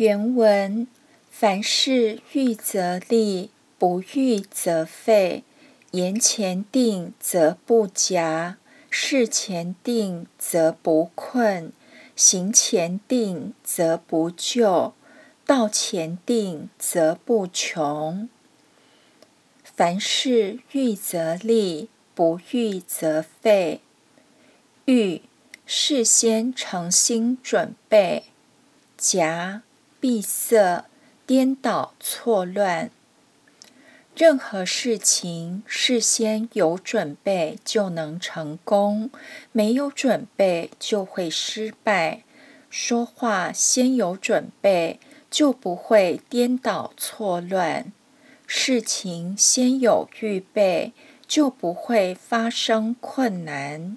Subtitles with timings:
[0.00, 0.88] 原文：
[1.30, 5.44] 凡事预则立，不预则废。
[5.90, 8.56] 言前定则不假，
[8.88, 11.70] 事前定则不困，
[12.16, 14.94] 行前定则不就，
[15.44, 18.26] 道前定则不穷。
[19.62, 23.82] 凡事预则立，不预则废。
[24.86, 25.20] 预，
[25.66, 28.22] 事先诚心准备；
[28.96, 29.60] 夹。
[30.00, 30.86] 闭塞、
[31.26, 32.90] 颠倒、错乱。
[34.16, 39.10] 任何事情事先有准备就能成功，
[39.52, 42.22] 没有准备就会失败。
[42.70, 44.98] 说话先有准备，
[45.30, 47.92] 就不会颠倒错乱；
[48.46, 50.92] 事情先有预备，
[51.26, 53.96] 就不会发生困难；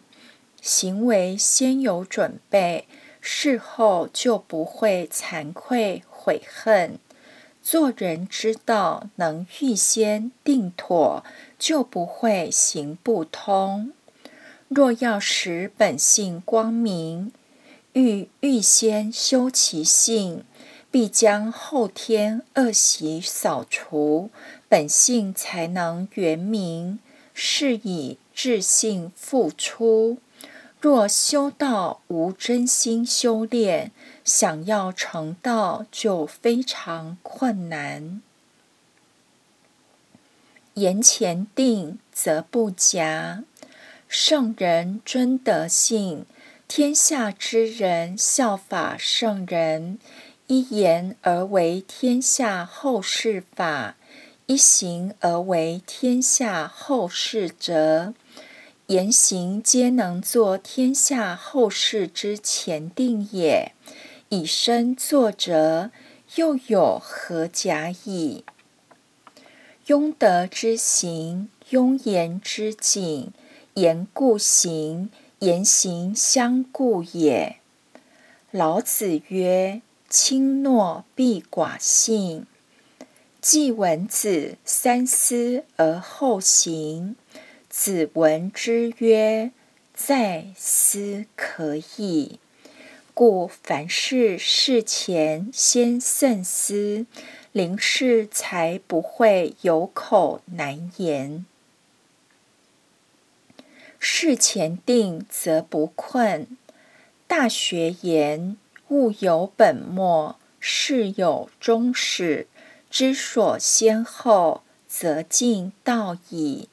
[0.62, 2.88] 行为先有准备。
[3.26, 7.00] 事后就不会惭愧悔恨。
[7.62, 11.24] 做人之道，能预先定妥，
[11.58, 13.94] 就不会行不通。
[14.68, 17.32] 若要使本性光明，
[17.94, 20.44] 欲预先修其性，
[20.92, 24.30] 必将后天恶习扫除，
[24.68, 27.00] 本性才能圆明。
[27.34, 30.18] 是以智性复出。
[30.84, 33.94] 若修道无真心修炼，
[34.26, 38.22] 想要成道就非常困难。
[40.74, 43.46] 言前定则不假，
[44.10, 46.26] 圣人尊德性，
[46.68, 49.98] 天下之人效法圣人，
[50.48, 53.96] 一言而为天下后世法，
[54.48, 58.14] 一行而为天下后世则。
[58.88, 63.72] 言行皆能作天下后世之前定也，
[64.28, 65.90] 以身作则，
[66.36, 68.44] 又有何假矣？
[69.88, 73.32] 庸德之行，庸言之谨，
[73.76, 77.58] 言故行，言行相顾也。
[78.52, 82.46] 老子曰：“轻诺必寡信。”
[83.42, 87.16] 季文子三思而后行。
[87.76, 89.50] 子闻之曰
[89.96, 92.40] ：“在思可矣。
[93.16, 97.08] 故凡事事前先慎思，
[97.52, 101.48] 临事才不会有口难言。
[103.98, 106.46] 事前定则不困。
[107.26, 108.56] 大学言：
[108.90, 112.46] 物有本末，事有终始。
[112.92, 116.70] 知所先后，则近道矣。”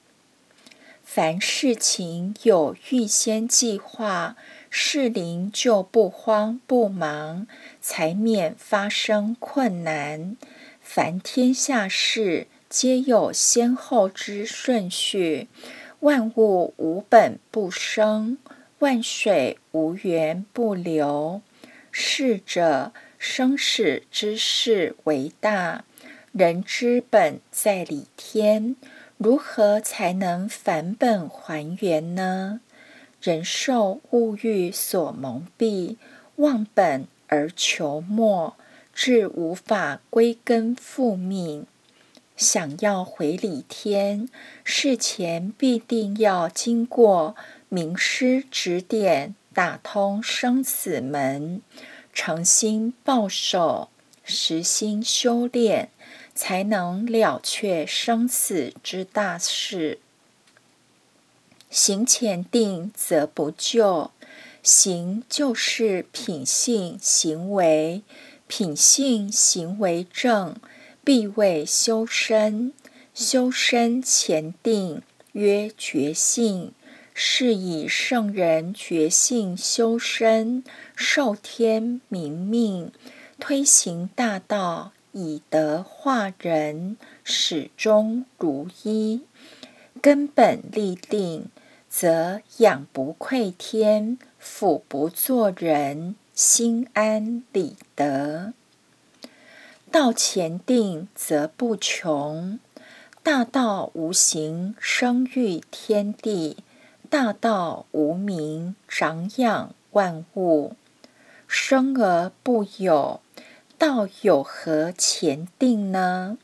[1.12, 4.37] 凡事情有预先计划，
[4.71, 7.48] 事灵就不慌不忙，
[7.81, 10.37] 才免发生困难。
[10.81, 15.49] 凡天下事，皆有先后之顺序。
[15.99, 18.38] 万物无本不生，
[18.78, 21.43] 万水无源不流。
[21.91, 25.84] 逝者，生死之事为大，
[26.31, 28.76] 人之本在理天。
[29.22, 32.60] 如何才能返本还原呢？
[33.20, 35.98] 人受物欲所蒙蔽，
[36.36, 38.56] 忘本而求末，
[38.94, 41.66] 至无法归根复命。
[42.34, 44.31] 想要回理天，
[44.64, 47.37] 事前必定要经过
[47.69, 51.60] 名师指点，打通生死门，
[52.14, 53.91] 诚心报守，
[54.31, 55.91] 实心修炼。
[56.33, 59.99] 才能了却生死之大事。
[61.69, 64.11] 行前定则不就，
[64.63, 68.03] 行就是品性行为，
[68.47, 70.57] 品性行为正，
[71.05, 72.73] 必为修身。
[73.12, 75.03] 修身前定，
[75.33, 76.73] 曰觉性。
[77.12, 80.65] 是以圣人觉性修身，
[80.97, 82.91] 受天明命，
[83.41, 84.93] 推行大道。
[85.12, 89.23] 以德化人，始终如一，
[90.00, 91.47] 根本立定，
[91.88, 98.53] 则养不愧天，俯不作人，心安理得。
[99.91, 102.61] 道前定则不穷，
[103.25, 106.59] 大道无形，生育天地；
[107.09, 110.76] 大道无名，长养万物。
[111.49, 113.20] 生而不有。
[113.81, 116.37] 道有何前定呢？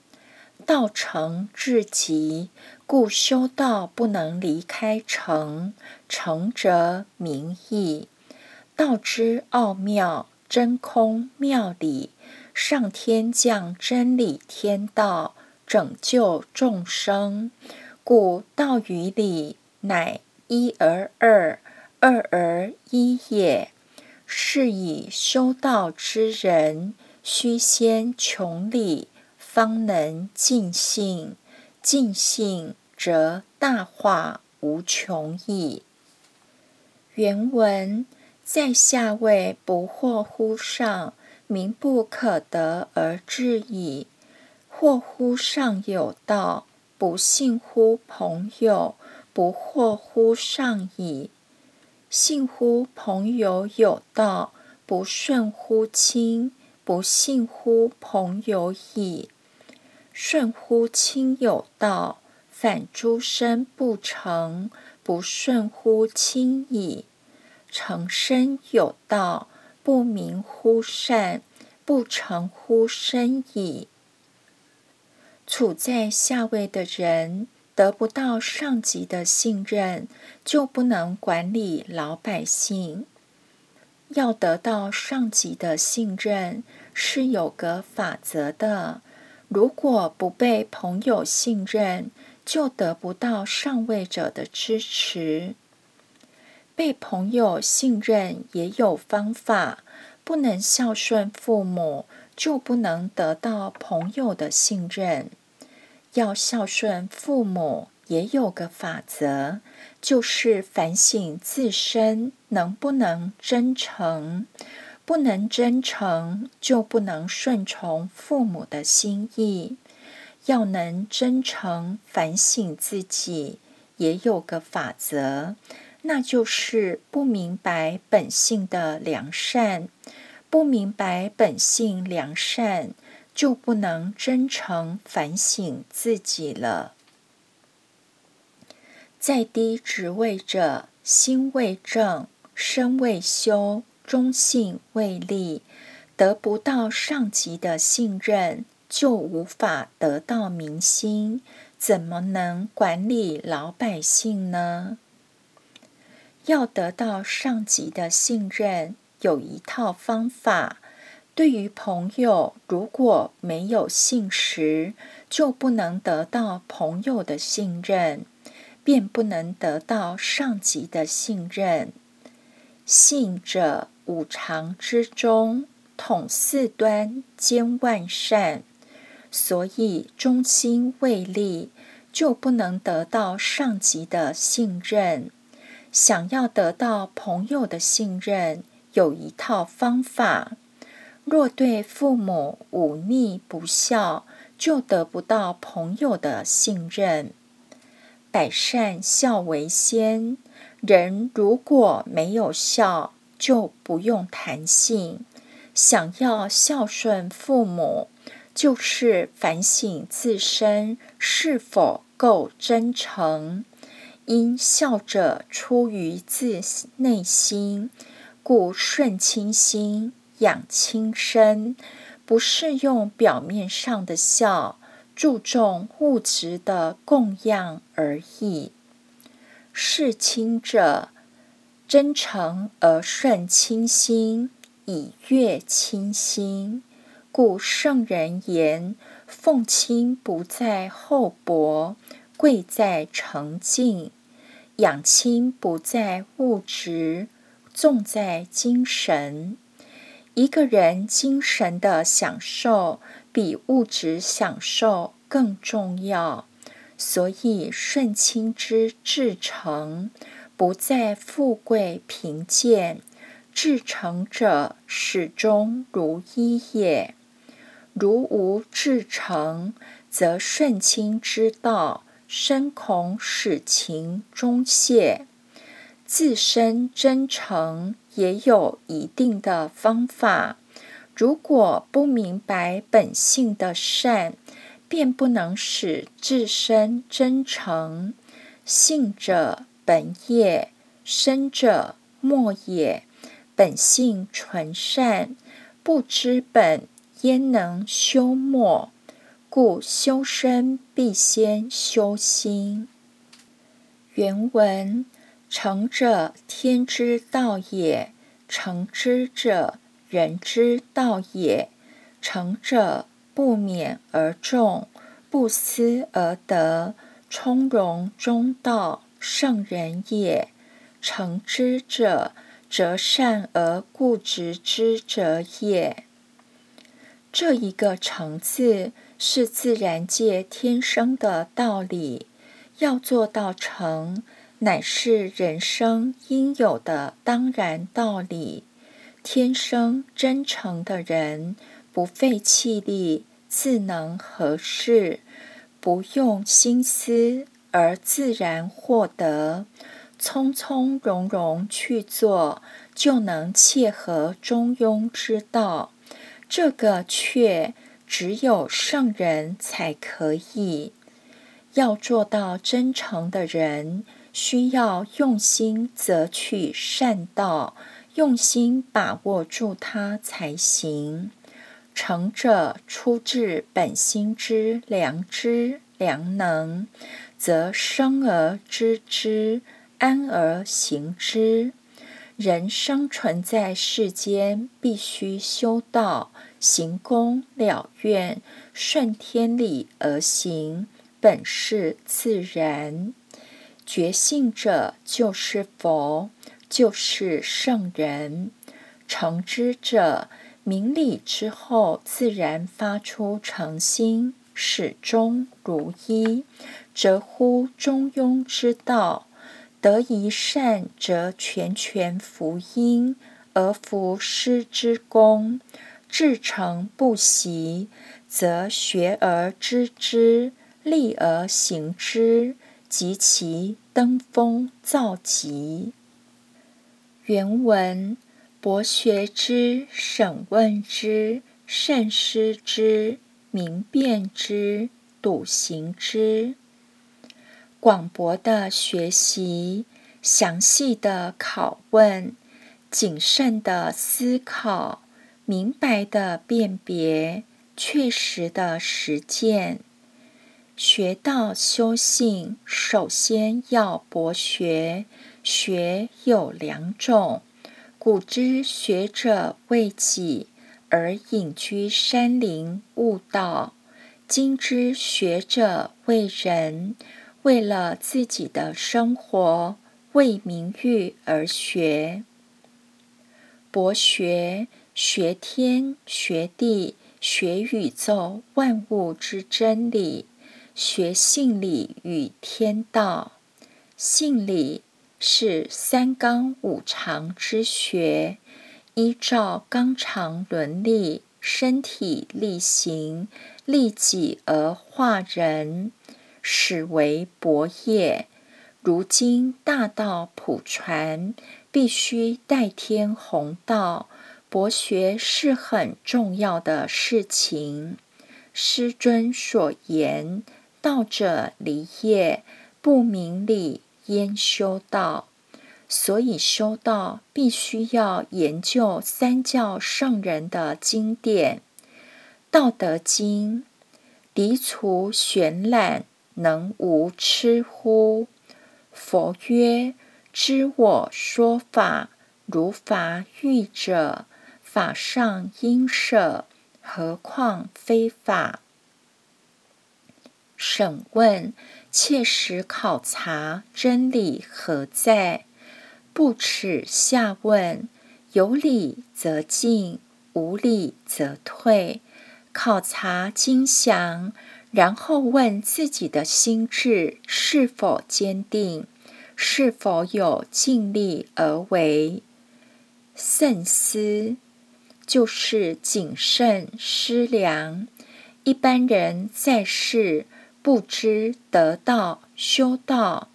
[0.64, 2.48] 道成至极，
[2.86, 5.74] 故修道不能离开诚。
[6.08, 8.08] 诚则明义。
[8.74, 12.08] 道之奥妙，真空妙理，
[12.54, 15.34] 上天降真理天道，
[15.66, 17.50] 拯救众生。
[18.02, 21.58] 故道于理，乃一而二，
[22.00, 23.72] 二而一也。
[24.24, 26.94] 是以修道之人，
[27.28, 31.34] 须先穷理，方能尽性。
[31.82, 35.82] 尽性，则大化无穷矣。
[37.16, 38.06] 原文
[38.44, 41.14] 在下位不惑乎上，
[41.48, 44.06] 名不可得而知矣。
[44.72, 46.64] 惑乎上有道，
[46.96, 48.94] 不信乎朋友，
[49.32, 51.30] 不惑乎上矣。
[52.08, 54.52] 信乎朋友有道，
[54.86, 56.52] 不顺乎亲，
[56.86, 59.28] 不信乎朋友矣。
[60.12, 64.70] 顺乎亲有道，反诸身不成，
[65.02, 67.04] 不顺乎亲矣。
[67.68, 69.48] 成身有道，
[69.82, 71.42] 不明乎善，
[71.84, 73.88] 不成乎身矣。
[75.44, 77.48] 处在下位的人。
[77.74, 80.08] 得不到上级的信任，
[80.42, 83.04] 就不能管理老百姓。
[84.10, 86.62] 要得到上级的信任，
[86.94, 89.02] 是有个法则的。
[89.48, 92.10] 如果不被朋友信任，
[92.44, 95.54] 就得不到上位者的支持。
[96.74, 99.78] 被朋友信任也有方法，
[100.22, 102.06] 不能孝顺父母，
[102.36, 105.30] 就不能得到朋友的信任。
[106.14, 109.60] 要孝顺父母，也有个法则，
[110.00, 114.46] 就是反省自身能不能真诚。
[115.04, 119.76] 不能真诚，就不能顺从父母的心意。
[120.46, 123.58] 要能真诚反省自己，
[123.96, 125.54] 也有个法则，
[126.02, 129.88] 那就是不明白本性的良善。
[130.50, 132.90] 不明白本性良善。
[133.34, 136.94] 就不能真诚反省自己了。
[139.20, 142.26] 在低职位者，心未正，
[142.58, 145.60] 身未修，忠信未立，
[146.16, 151.42] 得不到上级的信任，就无法得到民心，
[151.76, 154.96] 怎么能管理老百姓呢？
[156.46, 160.78] 要得到上级的信任，有一套方法。
[161.34, 164.94] 对于朋友，如果没有信实，
[165.28, 168.24] 就不能得到朋友的信任，
[168.82, 171.92] 便不能得到上级的信任。
[172.86, 175.64] 信者，五常之中，
[175.96, 178.62] 统四端，兼万善。
[179.28, 181.70] 所以忠心未立，
[182.12, 185.32] 就不能得到上级的信任。
[185.90, 188.62] 想要得到朋友的信任，
[188.92, 190.52] 有一套方法。
[191.24, 194.24] 若对父母忤逆不孝，
[194.56, 197.32] 就得不到朋友的信任。
[198.30, 200.36] 百善孝为先，
[200.80, 205.24] 人如果没有孝，就不用谈性。
[205.74, 208.08] 想要孝顺父母，
[208.54, 213.64] 就是反省自身是否够真诚。
[214.24, 216.60] 因孝者出于自
[216.96, 217.90] 内心，
[218.42, 220.12] 故顺亲心。
[220.40, 221.76] 养亲身，
[222.26, 224.78] 不是用表面上的孝，
[225.14, 228.72] 注重物质的供养而已。
[229.78, 231.10] 事亲者，
[231.86, 234.48] 真诚而顺亲心，
[234.86, 236.82] 以悦亲心。
[237.30, 238.94] 故圣人言：
[239.26, 241.94] 奉亲不在厚薄，
[242.38, 244.08] 贵在诚敬；
[244.76, 247.28] 养亲不在物质，
[247.74, 249.58] 重在精神。
[250.32, 256.46] 一个人精神的享受比物质享受更重要，
[256.96, 260.10] 所以顺亲之至诚，
[260.56, 263.00] 不在富贵贫贱，
[263.52, 267.14] 至诚者始终如一也。
[267.92, 269.72] 如无至诚，
[270.10, 275.26] 则顺亲之道，深恐使情终泄。
[276.04, 280.56] 自身真诚也有一定的方法。
[281.14, 284.34] 如果不明白本性的善，
[284.88, 288.14] 便不能使自身真诚。
[288.64, 290.70] 性者本也，
[291.04, 293.04] 身者末也。
[293.54, 295.36] 本性纯善，
[295.82, 296.86] 不知本，
[297.22, 298.90] 焉能修末？
[299.48, 302.88] 故修身必先修心。
[304.14, 305.04] 原文。
[305.48, 308.10] 诚者，天之道也；
[308.48, 309.78] 诚之者，
[310.10, 311.68] 人之道也。
[312.20, 314.88] 成者不勉而众，
[315.28, 316.94] 不思而得，
[317.28, 320.48] 从容中道，圣人也。
[321.02, 322.32] 诚之者，
[322.70, 326.04] 则善而固执之者也。
[327.30, 332.28] 这一个“诚”字，是自然界天生的道理。
[332.78, 334.22] 要做到诚，
[334.60, 338.64] 乃是人生应有的当然道理。
[339.22, 341.56] 天生真诚的人，
[341.96, 345.20] 不费气力，自能合适，
[345.80, 349.64] 不用心思而自然获得，
[350.18, 352.60] 从从容容去做，
[352.94, 355.90] 就能切合中庸之道。
[356.50, 357.72] 这个却
[358.06, 360.92] 只有圣人才可以。
[361.72, 367.74] 要做到真诚的人，需要用心择取善道，
[368.16, 371.30] 用心把握住它才行。
[371.96, 376.86] 诚者出自本心之良知良能，
[377.38, 379.62] 则生而知之，
[379.96, 381.72] 安而行之。
[382.36, 388.42] 人生存在世间，必须修道、行功、了愿，
[388.74, 390.86] 顺天理而行。
[391.18, 393.14] 本是自然，
[393.86, 396.28] 觉性者就是佛，
[396.68, 398.50] 就是圣人。
[399.08, 400.28] 诚之者，
[400.68, 406.42] 明理之后，自然发出诚心，始终如一，
[406.92, 409.28] 则乎中庸之道。
[409.80, 413.14] 得一善，则全权福音，
[413.52, 415.60] 而福师之功；
[416.08, 417.86] 至诚不习，
[418.26, 420.50] 则学而知之。
[420.82, 422.56] 立而行之，
[422.88, 425.92] 及其登峰造极。
[427.26, 428.16] 原文：
[428.60, 433.18] 博学之，审问之，慎思之，
[433.50, 434.88] 明辨之，
[435.22, 436.54] 笃行之。
[437.78, 439.84] 广博的学习，
[440.20, 442.34] 详细的拷问，
[442.90, 445.02] 谨慎的思考，
[445.44, 447.44] 明白的辨别，
[447.76, 449.78] 确实的实践。
[450.76, 455.04] 学道修性，首先要博学。
[455.42, 457.40] 学有两种：
[458.06, 460.46] 古之学者为己，
[460.90, 463.72] 而隐居山林悟道；
[464.28, 466.94] 今之学者为人，
[467.42, 469.74] 为了自己的生活、
[470.12, 472.22] 为名誉而学。
[473.72, 480.26] 博学，学天、学地、学宇宙万物之真理。
[480.76, 483.32] 学性理与天道，
[483.96, 484.82] 性理
[485.28, 488.38] 是三纲五常之学，
[488.94, 493.26] 依照纲常伦理，身体力行，
[493.64, 495.90] 利己而化人，
[496.40, 498.28] 始为博业。
[498.82, 501.34] 如今大道普传，
[501.72, 504.08] 必须代天弘道，
[504.48, 507.98] 博学是很重要的事情。
[508.52, 510.44] 师尊所言。
[510.80, 512.44] 道者离业，
[512.80, 515.28] 不明理焉修道？
[515.88, 521.58] 所以修道必须要研究三教圣人的经典，
[522.50, 523.64] 《道德经》
[524.34, 528.26] ：“涤除玄览，能无痴乎？”
[528.90, 529.94] 佛曰
[530.32, 532.08] ：“知我说法，
[532.46, 534.24] 如法喻者，
[534.60, 536.46] 法上应舍，
[536.80, 538.58] 何况非法？”
[540.58, 541.52] 审问，
[541.98, 545.46] 切实考察真理何在，
[546.12, 547.88] 不耻下问，
[548.34, 549.98] 有理则进，
[550.34, 552.02] 无理则退。
[552.52, 554.34] 考察精详，
[554.70, 558.86] 然后问自己的心智是否坚定，
[559.34, 562.22] 是否有尽力而为。
[563.14, 564.36] 慎思，
[565.06, 567.88] 就是谨慎思量。
[568.44, 570.26] 一般人在世。
[570.66, 573.28] 不知得道、修道，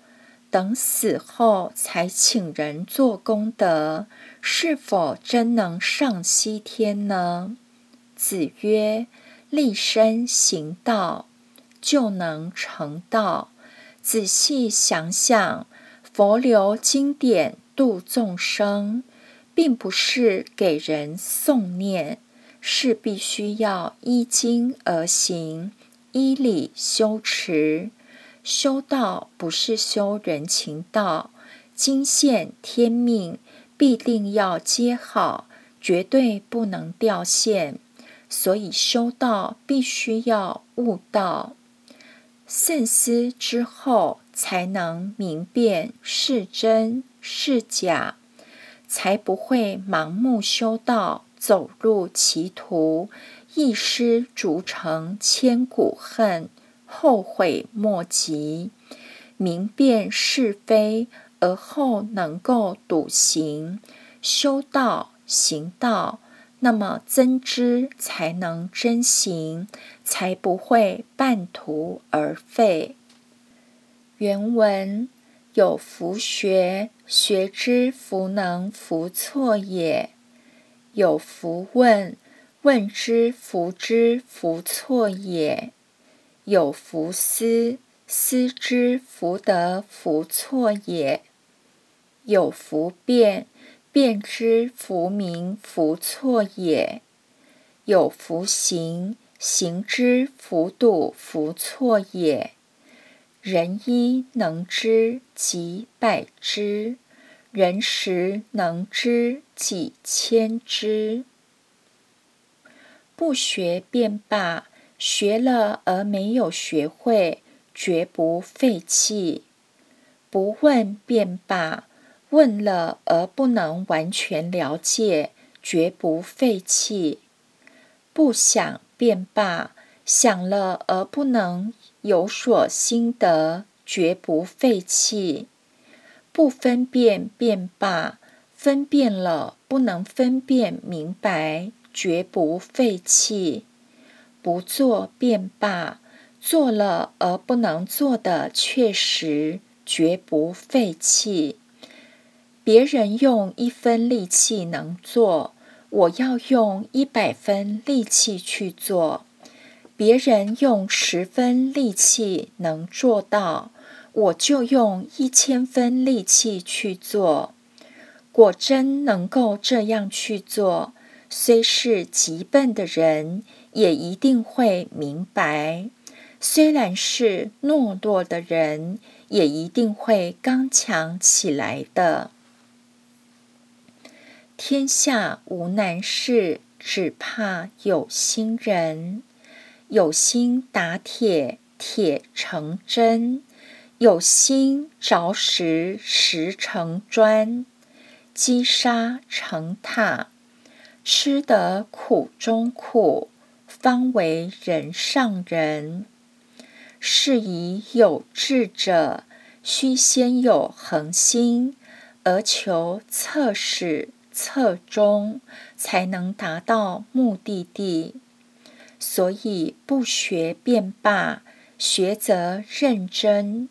[0.49, 4.07] 等死后才请人做功德，
[4.41, 7.55] 是否真能上西天呢？
[8.17, 9.07] 子曰
[9.49, 11.25] ：“立身行道，
[11.79, 13.51] 就能成道。”
[14.03, 15.65] 仔细想想，
[16.11, 19.05] 佛流经典度众生，
[19.55, 22.17] 并不是给人诵念，
[22.59, 25.71] 是必须要依经而行。
[26.11, 27.89] 依理修持，
[28.43, 31.31] 修道不是修人情道，
[31.75, 33.37] 经线天命
[33.77, 35.47] 必定要接好，
[35.79, 37.79] 绝对不能掉线。
[38.29, 41.53] 所以修道必须要悟道。
[42.47, 48.15] 慎思之后，才能明辨是真是假，
[48.87, 53.09] 才不会盲目修道，走入歧途，
[53.55, 56.49] 一失足成千古恨，
[56.85, 58.71] 后悔莫及。
[59.37, 61.07] 明辨是非，
[61.39, 63.79] 而后能够笃行，
[64.21, 66.19] 修道行道。
[66.63, 69.67] 那么真知才能真行，
[70.03, 72.95] 才不会半途而废。
[74.19, 75.09] 原文
[75.55, 80.11] 有福学，学之弗能弗错也；
[80.93, 82.15] 有福问，
[82.63, 85.71] 问之弗之弗错也；
[86.43, 87.77] 有福思，
[88.07, 91.21] 思之弗得弗错也；
[92.25, 93.47] 有福辩。
[93.93, 97.01] 辨之弗明弗错也，
[97.83, 102.51] 有弗行行之弗度弗错也。
[103.41, 106.95] 人一能知几百之，
[107.51, 111.25] 人十能知几千之。
[113.21, 119.43] 不学便罢，学了而没有学会，绝不废弃；
[120.31, 121.83] 不问便罢。
[122.31, 125.29] 问了而不能完全了解，
[125.61, 127.19] 绝不废弃；
[128.11, 135.45] 不想便罢，想了而不能有所心得，绝不废弃；
[136.31, 138.17] 不分辨便罢，
[138.55, 143.63] 分辨了不能分辨明白，绝不废弃；
[144.41, 145.99] 不做便罢，
[146.39, 151.57] 做了而不能做的确实，绝不废弃。
[152.63, 155.53] 别人用一分力气能做，
[155.89, 159.25] 我要用一百分力气去做；
[159.97, 163.71] 别人用十分力气能做到，
[164.13, 167.53] 我就用一千分力气去做。
[168.31, 170.93] 果真能够这样去做，
[171.33, 175.89] 虽是极笨的人，也一定会明白；
[176.41, 182.31] 虽然是懦弱的人，也一定会刚强起来的。
[184.57, 189.23] 天下无难事，只怕有心人。
[189.87, 193.41] 有心打铁，铁成针；
[193.99, 197.65] 有心凿石，石成砖。
[198.33, 200.30] 积沙成塔，
[201.03, 203.29] 吃得苦中苦，
[203.67, 206.05] 方为人上人。
[206.99, 209.23] 是以有志者，
[209.63, 211.75] 须先有恒心，
[212.23, 214.09] 而求测始。
[214.33, 215.41] 侧中
[215.75, 218.15] 才能达到目的地，
[218.97, 221.43] 所以不学便罢，
[221.77, 223.67] 学则认真。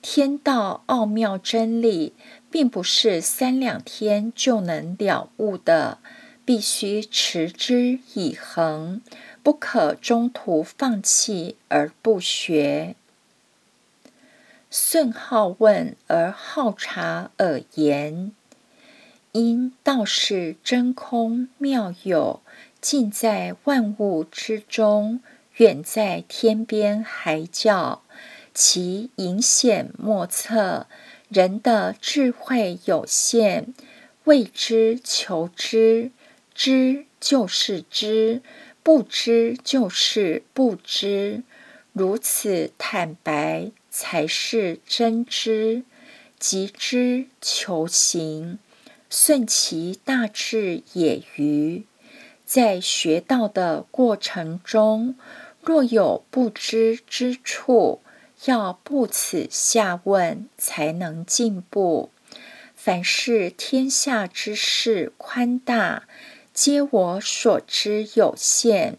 [0.00, 2.12] 天道奥妙真理，
[2.52, 5.98] 并不是三两天就能了悟的，
[6.46, 9.02] 必须持之以恒，
[9.42, 12.96] 不可中途放弃而不学。
[14.70, 18.32] 顺好问而好察而言。
[19.32, 22.40] 因道是真空妙有，
[22.80, 25.20] 尽在万物之中，
[25.56, 28.02] 远在天边海角，
[28.54, 30.86] 其隐显莫测。
[31.28, 33.74] 人的智慧有限，
[34.24, 36.12] 未知求知，
[36.56, 38.40] 知就是知，
[38.82, 41.42] 不知就是不知。
[41.92, 45.82] 如此坦白，才是真知，
[46.38, 48.58] 即知求行。
[49.10, 51.84] 顺其大智也愚，
[52.46, 55.14] 在学道的过程中，
[55.60, 58.00] 若有不知之处，
[58.46, 62.10] 要不耻下问，才能进步。
[62.74, 66.06] 凡是天下之事宽大，
[66.56, 68.96] 皆我所知有限。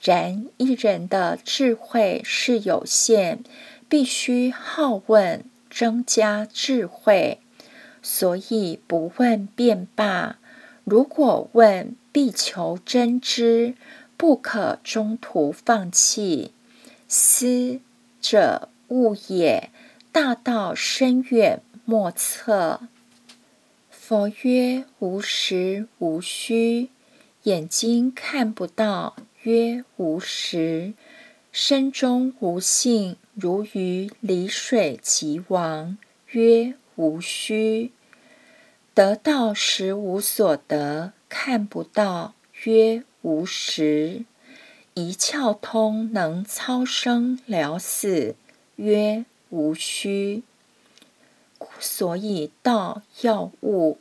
[0.00, 3.40] 然一人的智慧是有限，
[3.88, 7.40] 必须好问，增加智慧。
[8.02, 10.38] 所以不问便罢。
[10.84, 13.74] 如果问，必求真知，
[14.16, 16.52] 不可中途放弃。
[17.08, 17.80] 思
[18.20, 19.70] 者悟也，
[20.12, 22.82] 大道深远莫测。
[23.90, 26.90] 佛曰：无实无虚。
[27.44, 30.94] 眼睛看不到，曰无实；
[31.50, 35.96] 身中无性，如鱼离水即亡，
[36.32, 36.74] 曰。
[36.96, 37.90] 无虚，
[38.92, 44.26] 得道时无所得，看不到，曰无实；
[44.92, 48.36] 一窍通，能操生了死，
[48.76, 50.42] 曰无虚。
[51.80, 53.98] 所以道要悟。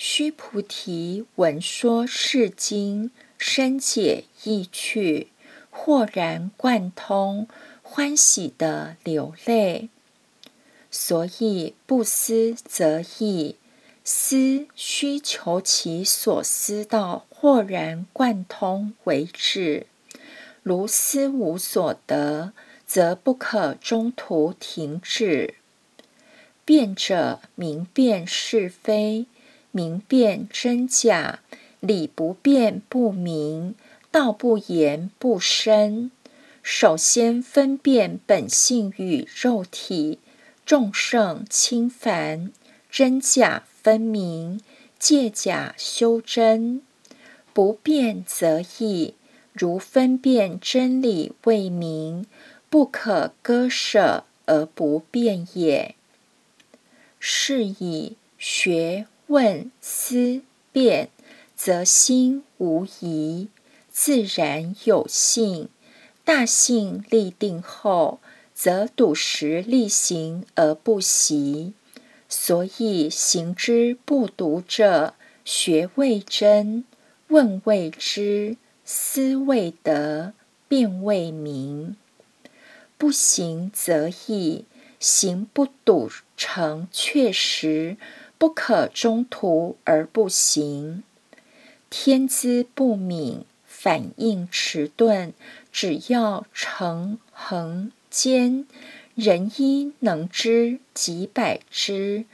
[0.00, 5.26] 须菩提闻说是经，深解意趣，
[5.70, 7.48] 豁然贯通，
[7.82, 9.88] 欢喜的流泪。
[10.88, 13.56] 所以不思则已，
[14.04, 19.88] 思需求其所思到豁然贯通为止。
[20.62, 22.52] 如思无所得，
[22.86, 25.54] 则不可中途停止。
[26.64, 29.26] 辩者明辨是非，
[29.78, 31.38] 明辨真假，
[31.78, 33.76] 理不辩不明，
[34.10, 36.10] 道不言不深。
[36.64, 40.18] 首先分辨本性与肉体，
[40.66, 42.50] 众圣轻凡，
[42.90, 44.60] 真假分明，
[44.98, 46.82] 借假修真。
[47.52, 49.14] 不辩则易。
[49.52, 52.26] 如分辨真理未明，
[52.68, 55.94] 不可割舍而不辩也。
[57.20, 60.40] 是以学问思
[60.72, 61.10] 辨，
[61.54, 63.48] 则心无疑，
[63.90, 65.68] 自然有信。
[66.24, 68.20] 大信立定后，
[68.54, 71.74] 则笃实力行而不习。
[72.26, 75.12] 所以行之不笃者，
[75.44, 76.84] 学未真，
[77.28, 78.56] 问未知。
[78.82, 80.32] 思未得，
[80.68, 81.96] 辩未明。
[82.96, 84.64] 不行则易，
[84.98, 87.98] 行不笃成确实，
[88.38, 91.02] 不可中途而不行。
[91.90, 95.32] 天资不敏，反应迟钝，
[95.72, 98.66] 只要诚恒坚，
[99.14, 102.24] 人一能知几百之，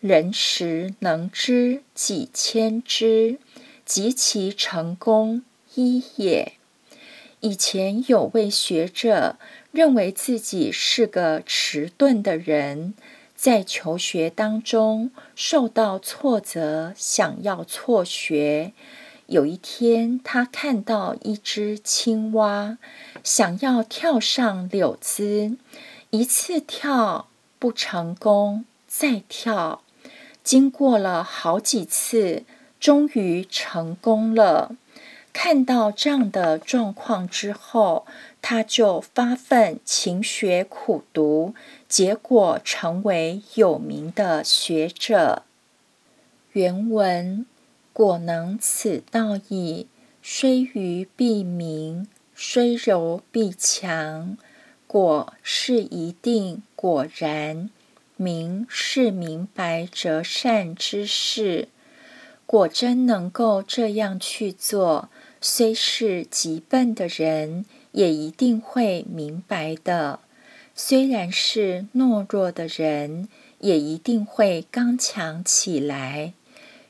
[0.00, 3.38] 人十能知几千之，
[3.86, 5.42] 及其成功。
[5.74, 6.52] 一也。
[7.40, 9.36] 以前有位学者
[9.70, 12.94] 认为自己是个迟钝的人，
[13.44, 18.72] 在求学当中受到挫折，想要辍学。
[19.26, 22.78] 有一天，他看到一只青蛙，
[23.22, 25.58] 想要跳上柳枝，
[26.08, 27.28] 一次跳
[27.58, 29.82] 不成功，再跳，
[30.42, 32.44] 经过了好几次，
[32.80, 34.74] 终于成功了。
[35.34, 38.06] 看到这样的状况之后，
[38.40, 41.54] 他就发奋勤学苦读，
[41.96, 45.44] 结果成为有名的学者。
[46.50, 47.46] 原文：
[47.92, 49.86] 果能此道矣，
[50.20, 54.36] 虽愚必明，虽柔必强。
[54.88, 57.70] 果是一定果然，
[58.16, 61.68] 明是明白折善之事。
[62.44, 65.08] 果真能够这样去做。
[65.40, 70.18] 虽是极笨的人，也一定会明白的；
[70.76, 73.28] 虽然是懦弱的人，
[73.60, 76.32] 也一定会刚强起来。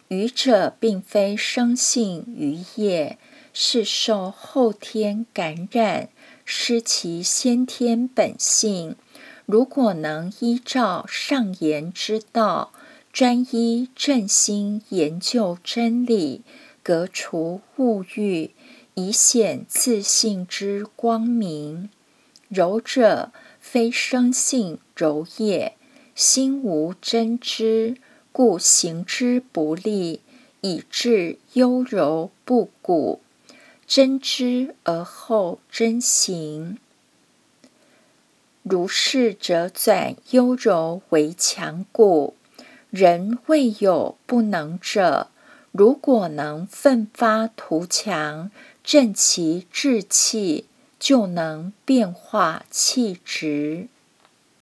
[0.09, 3.19] 愚者并非生性愚也，
[3.53, 6.09] 是受后天感染，
[6.45, 8.97] 失其先天本性。
[9.45, 12.73] 如果能依照上言之道，
[13.13, 16.43] 专一正心研究真理。
[16.83, 18.51] 革除物欲，
[18.95, 21.91] 以显自信之光明。
[22.49, 23.33] 柔者
[23.75, 25.75] 非生性柔也，
[26.15, 27.97] 心无真知，
[28.31, 30.21] 故行之不利，
[30.61, 33.19] 以致优柔不古。
[33.85, 36.79] 真知而后真行，
[38.63, 42.35] 如是者转优柔为强故。
[42.91, 45.27] 人未有不能者。
[45.73, 48.53] 如果能奋发图强，
[48.85, 50.67] 振其志气，
[51.05, 53.89] 就能变化气质。